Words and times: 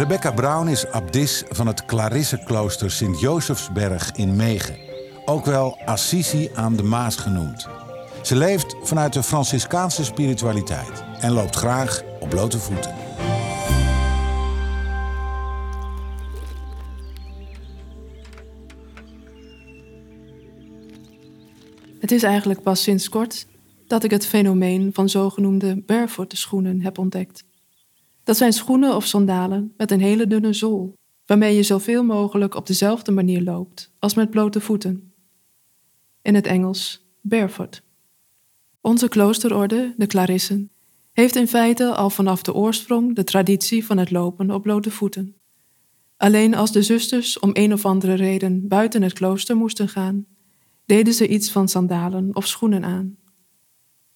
Rebecca 0.00 0.32
Brown 0.32 0.68
is 0.68 0.86
abdis 0.86 1.44
van 1.48 1.66
het 1.66 1.84
Clarisseklooster 1.84 2.90
Sint-Josefsberg 2.90 4.12
in 4.12 4.36
Megen. 4.36 4.76
Ook 5.24 5.44
wel 5.44 5.78
Assisi 5.84 6.50
aan 6.54 6.76
de 6.76 6.82
Maas 6.82 7.16
genoemd. 7.16 7.68
Ze 8.22 8.36
leeft 8.36 8.76
vanuit 8.82 9.12
de 9.12 9.22
Franciscaanse 9.22 10.04
spiritualiteit 10.04 11.04
en 11.20 11.32
loopt 11.32 11.56
graag 11.56 12.02
op 12.20 12.28
blote 12.28 12.58
voeten. 12.58 12.94
Het 22.00 22.10
is 22.10 22.22
eigenlijk 22.22 22.62
pas 22.62 22.82
sinds 22.82 23.08
kort 23.08 23.46
dat 23.86 24.04
ik 24.04 24.10
het 24.10 24.26
fenomeen 24.26 24.90
van 24.92 25.08
zogenoemde 25.08 25.82
barefoot 25.86 26.32
schoenen 26.36 26.80
heb 26.80 26.98
ontdekt. 26.98 27.44
Dat 28.24 28.36
zijn 28.36 28.52
schoenen 28.52 28.96
of 28.96 29.06
sandalen 29.06 29.72
met 29.76 29.90
een 29.90 30.00
hele 30.00 30.26
dunne 30.26 30.52
zool, 30.52 30.98
waarmee 31.26 31.56
je 31.56 31.62
zoveel 31.62 32.04
mogelijk 32.04 32.54
op 32.54 32.66
dezelfde 32.66 33.12
manier 33.12 33.42
loopt 33.42 33.92
als 33.98 34.14
met 34.14 34.30
blote 34.30 34.60
voeten. 34.60 35.12
In 36.22 36.34
het 36.34 36.46
Engels 36.46 37.06
barefoot. 37.20 37.82
Onze 38.80 39.08
kloosterorde, 39.08 39.94
de 39.96 40.06
Clarissen, 40.06 40.70
heeft 41.12 41.36
in 41.36 41.48
feite 41.48 41.94
al 41.94 42.10
vanaf 42.10 42.42
de 42.42 42.54
oorsprong 42.54 43.14
de 43.14 43.24
traditie 43.24 43.86
van 43.86 43.98
het 43.98 44.10
lopen 44.10 44.50
op 44.50 44.62
blote 44.62 44.90
voeten. 44.90 45.34
Alleen 46.16 46.54
als 46.54 46.72
de 46.72 46.82
zusters 46.82 47.38
om 47.38 47.50
een 47.52 47.72
of 47.72 47.84
andere 47.84 48.14
reden 48.14 48.68
buiten 48.68 49.02
het 49.02 49.12
klooster 49.12 49.56
moesten 49.56 49.88
gaan, 49.88 50.26
deden 50.84 51.14
ze 51.14 51.28
iets 51.28 51.50
van 51.50 51.68
sandalen 51.68 52.36
of 52.36 52.46
schoenen 52.46 52.84
aan. 52.84 53.16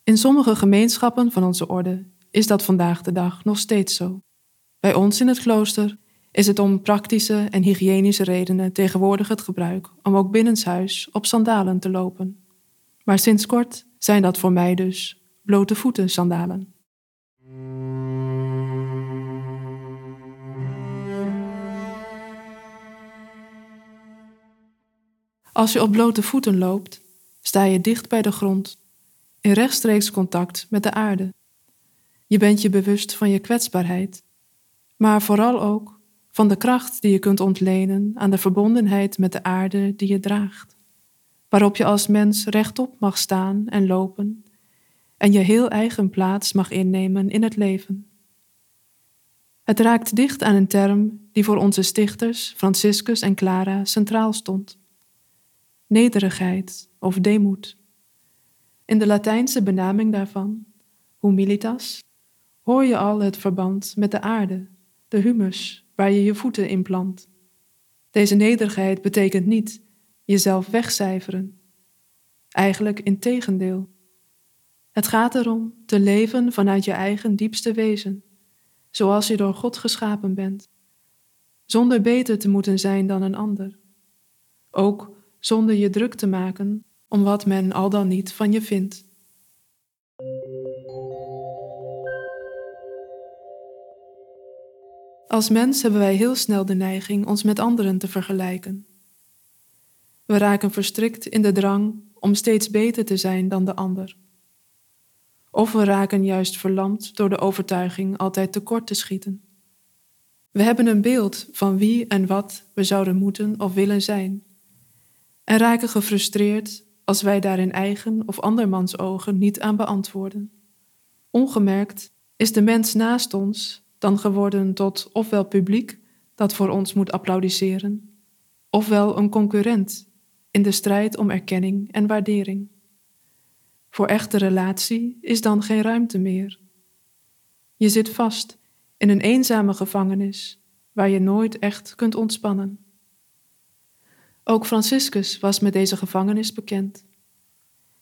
In 0.05 0.19
sommige 0.19 0.57
gemeenschappen 0.57 1.33
van 1.33 1.45
onze 1.45 1.69
orde 1.69 2.05
is 2.35 2.47
dat 2.47 2.63
vandaag 2.63 3.03
de 3.03 3.13
dag 3.13 3.45
nog 3.45 3.59
steeds 3.59 3.95
zo. 3.95 4.23
Bij 4.81 4.95
ons 4.95 5.21
in 5.21 5.29
het 5.29 5.41
klooster 5.41 5.99
is 6.31 6.47
het 6.47 6.59
om 6.59 6.83
praktische 6.83 7.47
en 7.51 7.63
hygiënische 7.63 8.25
redenen 8.25 8.73
tegenwoordig 8.73 9.29
het 9.29 9.41
gebruik 9.41 9.89
om 10.03 10.17
ook 10.17 10.31
binnenshuis 10.31 11.09
op 11.13 11.27
sandalen 11.27 11.79
te 11.79 11.91
lopen. 11.91 12.45
Maar 13.05 13.19
sinds 13.19 13.47
kort 13.47 13.87
zijn 13.99 14.23
dat 14.23 14.39
voor 14.39 14.53
mij 14.53 14.75
dus 14.75 15.23
blote 15.43 15.75
voeten 15.75 16.11
sandalen. 16.11 16.75
Als 25.53 25.73
je 25.73 25.83
op 25.83 25.91
blote 25.91 26.23
voeten 26.23 26.59
loopt, 26.59 27.01
sta 27.41 27.65
je 27.65 27.81
dicht 27.81 28.09
bij 28.09 28.23
de 28.23 28.33
grond, 28.33 28.79
in 29.41 29.53
rechtstreeks 29.53 30.11
contact 30.11 30.67
met 30.71 30.83
de 30.83 30.93
aarde. 30.93 31.33
Je 32.35 32.41
bent 32.41 32.63
je 32.63 32.71
bewust 32.71 33.15
van 33.15 33.31
je 33.31 33.39
kwetsbaarheid, 33.39 34.25
maar 34.97 35.23
vooral 35.23 35.63
ook 35.63 36.01
van 36.31 36.49
de 36.49 36.57
kracht 36.57 37.03
die 37.03 37.13
je 37.13 37.19
kunt 37.19 37.41
ontlenen 37.41 38.13
aan 38.15 38.31
de 38.31 38.39
verbondenheid 38.39 39.19
met 39.19 39.33
de 39.33 39.43
aarde 39.43 39.97
die 39.97 40.09
je 40.09 40.21
draagt, 40.21 40.77
waarop 41.49 41.77
je 41.77 41.85
als 41.85 42.07
mens 42.07 42.47
rechtop 42.47 42.97
mag 43.01 43.19
staan 43.19 43.69
en 43.69 43.87
lopen 43.87 44.45
en 45.17 45.33
je 45.33 45.39
heel 45.39 45.69
eigen 45.69 46.11
plaats 46.11 46.53
mag 46.53 46.71
innemen 46.71 47.29
in 47.29 47.43
het 47.43 47.57
leven. 47.57 48.07
Het 49.63 49.81
raakt 49.81 50.17
dicht 50.17 50.43
aan 50.43 50.55
een 50.55 50.67
term 50.67 51.29
die 51.33 51.45
voor 51.45 51.57
onze 51.57 51.83
stichters, 51.83 52.55
Franciscus 52.57 53.21
en 53.21 53.35
Clara, 53.35 53.85
centraal 53.85 54.33
stond: 54.33 54.79
nederigheid 55.87 56.91
of 56.99 57.19
deemoed. 57.19 57.77
In 58.85 58.99
de 58.99 59.07
Latijnse 59.07 59.63
benaming 59.63 60.13
daarvan, 60.13 60.65
humilitas, 61.21 62.03
hoor 62.65 62.85
je 62.85 62.97
al 62.97 63.21
het 63.21 63.37
verband 63.37 63.95
met 63.97 64.11
de 64.11 64.21
aarde, 64.21 64.67
de 65.09 65.19
humus 65.19 65.87
waar 65.95 66.11
je 66.11 66.25
je 66.25 66.35
voeten 66.35 66.69
in 66.69 66.83
plant. 66.83 67.29
Deze 68.11 68.35
nederigheid 68.35 69.03
betekent 69.03 69.47
niet 69.47 69.83
jezelf 70.25 70.67
wegcijferen. 70.67 71.61
Eigenlijk 72.49 73.01
in 73.01 73.19
tegendeel. 73.19 73.89
Het 74.91 75.07
gaat 75.07 75.35
erom 75.35 75.75
te 75.87 76.01
leven 76.01 76.53
vanuit 76.53 76.85
je 76.85 76.93
eigen 76.93 77.37
diepste 77.37 77.73
wezen, 77.73 78.23
zoals 78.91 79.27
je 79.27 79.37
door 79.37 79.55
God 79.55 79.77
geschapen 79.77 80.35
bent, 80.35 80.69
zonder 81.65 82.01
beter 82.01 82.39
te 82.39 82.49
moeten 82.49 82.79
zijn 82.79 83.07
dan 83.07 83.23
een 83.23 83.35
ander. 83.35 83.79
Ook 84.71 85.17
zonder 85.39 85.75
je 85.75 85.91
druk 85.91 86.15
te 86.15 86.27
maken 86.27 86.85
om 87.09 87.23
wat 87.23 87.47
men 87.47 87.73
al 87.73 87.91
dan 87.91 88.09
niet 88.09 88.33
van 88.33 88.53
je 88.53 88.63
vindt. 88.63 89.05
Als 95.35 95.49
mens 95.49 95.83
hebben 95.83 96.01
wij 96.01 96.15
heel 96.15 96.35
snel 96.35 96.65
de 96.65 96.75
neiging 96.75 97.27
ons 97.27 97.43
met 97.43 97.59
anderen 97.59 97.99
te 97.99 98.09
vergelijken. 98.09 98.87
We 100.25 100.39
raken 100.39 100.71
verstrikt 100.71 101.27
in 101.27 101.43
de 101.43 101.53
drang 101.53 101.95
om 102.15 102.35
steeds 102.35 102.71
beter 102.71 103.05
te 103.05 103.17
zijn 103.17 103.49
dan 103.49 103.65
de 103.65 103.75
ander. 103.75 104.17
Of 105.51 105.73
we 105.73 105.85
raken 105.85 106.25
juist 106.25 106.59
verlamd 106.59 107.17
door 107.17 107.29
de 107.29 107.39
overtuiging 107.39 108.19
altijd 108.19 108.53
tekort 108.53 108.87
te 108.87 108.95
schieten. 108.95 109.43
We 110.51 110.63
hebben 110.63 110.87
een 110.87 111.01
beeld 111.01 111.49
van 111.53 111.79
wie 111.79 112.07
en 112.07 112.27
wat 112.27 112.65
we 112.75 112.85
zouden 112.85 113.17
moeten 113.17 113.61
of 113.61 113.75
willen 113.75 114.03
zijn, 114.03 114.43
en 115.45 115.59
raken 115.59 115.89
gefrustreerd 115.89 116.85
als 117.05 117.23
wij 117.23 117.41
daar 117.41 117.59
in 117.59 117.73
eigen 117.73 118.23
of 118.27 118.41
andermans 118.41 118.99
ogen 118.99 119.39
niet 119.39 119.61
aan 119.61 119.77
beantwoorden. 119.77 120.53
Ongemerkt 121.31 122.13
is 122.37 122.53
de 122.53 122.63
mens 122.63 122.95
naast 122.95 123.35
ons 123.35 123.84
dan 124.05 124.19
geworden 124.19 124.75
tot 124.75 125.11
ofwel 125.13 125.45
publiek 125.45 125.99
dat 126.35 126.55
voor 126.55 126.69
ons 126.69 126.93
moet 126.93 127.13
applaudisseren, 127.13 128.19
ofwel 128.71 129.19
een 129.19 129.29
concurrent 129.29 130.09
in 130.51 130.63
de 130.63 130.71
strijd 130.71 131.17
om 131.17 131.31
erkenning 131.31 131.93
en 131.93 132.07
waardering. 132.07 132.69
Voor 133.91 134.07
echte 134.07 134.39
relatie 134.39 135.19
is 135.21 135.41
dan 135.41 135.63
geen 135.63 135.83
ruimte 135.83 136.19
meer. 136.19 136.61
Je 137.77 137.89
zit 137.89 138.09
vast 138.09 138.59
in 138.97 139.09
een 139.09 139.21
eenzame 139.21 139.75
gevangenis 139.75 140.63
waar 140.93 141.09
je 141.09 141.21
nooit 141.21 141.59
echt 141.59 141.95
kunt 141.95 142.15
ontspannen. 142.15 142.79
Ook 144.43 144.67
Franciscus 144.67 145.39
was 145.39 145.61
met 145.61 145.73
deze 145.73 145.97
gevangenis 145.97 146.53
bekend. 146.53 147.05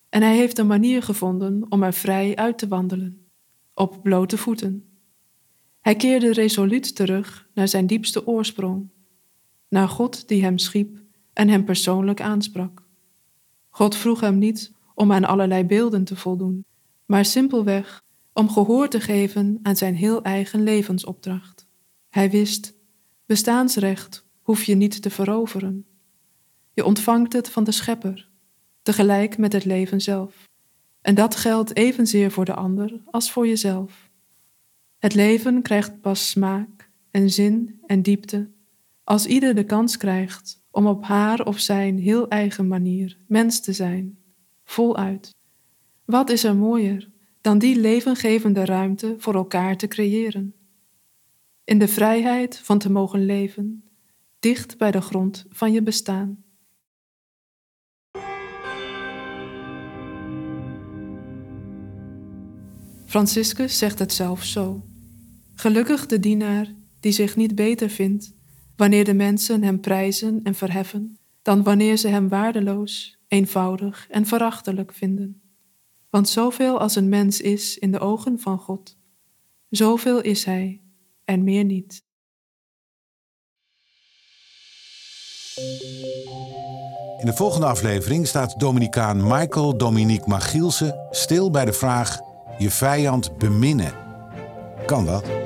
En 0.08 0.22
hij 0.22 0.36
heeft 0.36 0.58
een 0.58 0.66
manier 0.66 1.02
gevonden 1.02 1.66
om 1.69 1.82
er 1.82 1.92
vrij 1.92 2.36
uit 2.36 2.58
te 2.58 2.69
wandelen, 2.69 3.26
op 3.74 4.02
blote 4.02 4.38
voeten. 4.38 4.91
Hij 5.82 5.97
keerde 5.97 6.32
resoluut 6.32 6.94
terug 6.94 7.48
naar 7.54 7.69
zijn 7.69 7.87
diepste 7.87 8.26
oorsprong, 8.26 8.91
naar 9.69 9.88
God 9.88 10.28
die 10.28 10.43
hem 10.43 10.59
schiep 10.59 10.98
en 11.32 11.48
hem 11.48 11.65
persoonlijk 11.65 12.20
aansprak. 12.20 12.82
God 13.69 13.97
vroeg 13.97 14.20
hem 14.20 14.38
niet 14.38 14.72
om 14.94 15.12
aan 15.12 15.25
allerlei 15.25 15.65
beelden 15.65 16.04
te 16.04 16.16
voldoen, 16.16 16.65
maar 17.06 17.25
simpelweg 17.25 18.03
om 18.32 18.50
gehoor 18.50 18.88
te 18.88 19.00
geven 19.00 19.59
aan 19.62 19.76
zijn 19.76 19.94
heel 19.94 20.23
eigen 20.23 20.62
levensopdracht. 20.62 21.67
Hij 22.08 22.31
wist, 22.31 22.75
bestaansrecht 23.26 24.26
hoef 24.43 24.64
je 24.64 24.75
niet 24.75 25.02
te 25.02 25.11
veroveren. 25.11 25.87
Je 26.73 26.84
ontvangt 26.84 27.32
het 27.32 27.50
van 27.50 27.64
de 27.64 27.73
Schepper, 27.73 28.29
tegelijk 28.82 29.38
met 29.38 29.52
het 29.52 29.64
leven 29.64 30.00
zelf. 30.00 30.49
En 31.00 31.14
dat 31.14 31.37
geldt 31.37 31.76
evenzeer 31.76 32.31
voor 32.31 32.44
de 32.44 32.55
ander 32.55 33.02
als 33.11 33.32
voor 33.32 33.46
jezelf. 33.46 34.11
Het 35.02 35.14
leven 35.14 35.62
krijgt 35.62 36.00
pas 36.00 36.31
smaak 36.31 36.90
en 37.10 37.31
zin 37.31 37.81
en 37.87 38.02
diepte 38.02 38.50
als 39.04 39.26
ieder 39.26 39.54
de 39.54 39.64
kans 39.64 39.96
krijgt 39.96 40.64
om 40.70 40.87
op 40.87 41.04
haar 41.04 41.46
of 41.46 41.58
zijn 41.58 41.99
heel 41.99 42.28
eigen 42.28 42.69
manier 42.69 43.19
mens 43.26 43.60
te 43.60 43.72
zijn, 43.72 44.19
voluit. 44.64 45.34
Wat 46.04 46.31
is 46.31 46.44
er 46.44 46.56
mooier 46.56 47.10
dan 47.40 47.58
die 47.58 47.76
levengevende 47.76 48.64
ruimte 48.64 49.14
voor 49.19 49.34
elkaar 49.34 49.76
te 49.76 49.87
creëren? 49.87 50.54
In 51.64 51.78
de 51.78 51.88
vrijheid 51.88 52.58
van 52.58 52.78
te 52.78 52.90
mogen 52.90 53.25
leven, 53.25 53.84
dicht 54.38 54.78
bij 54.78 54.90
de 54.90 55.00
grond 55.00 55.44
van 55.48 55.72
je 55.72 55.82
bestaan. 55.82 56.44
Franciscus 63.06 63.78
zegt 63.78 63.98
het 63.98 64.12
zelf 64.12 64.44
zo. 64.44 64.82
Gelukkig 65.62 66.06
de 66.06 66.20
dienaar 66.20 66.67
die 67.00 67.12
zich 67.12 67.37
niet 67.37 67.55
beter 67.55 67.91
vindt 67.91 68.35
wanneer 68.76 69.05
de 69.05 69.14
mensen 69.14 69.62
hem 69.62 69.81
prijzen 69.81 70.41
en 70.43 70.55
verheffen, 70.55 71.19
dan 71.43 71.62
wanneer 71.62 71.97
ze 71.97 72.09
hem 72.09 72.29
waardeloos, 72.29 73.19
eenvoudig 73.29 74.06
en 74.11 74.26
verachtelijk 74.26 74.93
vinden. 74.93 75.43
Want 76.11 76.29
zoveel 76.29 76.81
als 76.81 76.97
een 76.97 77.09
mens 77.09 77.41
is 77.41 77.79
in 77.79 77.93
de 77.93 77.99
ogen 77.99 78.38
van 78.38 78.59
God, 78.59 78.97
zoveel 79.69 80.20
is 80.20 80.44
hij 80.44 80.81
en 81.25 81.44
meer 81.44 81.65
niet. 81.65 82.03
In 87.19 87.26
de 87.26 87.35
volgende 87.35 87.67
aflevering 87.67 88.26
staat 88.26 88.61
Dominicaan 88.61 89.23
Michael 89.23 89.76
Dominique 89.76 90.29
Magielsen 90.29 91.08
stil 91.11 91.50
bij 91.50 91.65
de 91.65 91.73
vraag: 91.73 92.20
je 92.58 92.70
vijand 92.70 93.38
beminnen. 93.38 93.94
Kan 94.87 95.05
dat? 95.05 95.42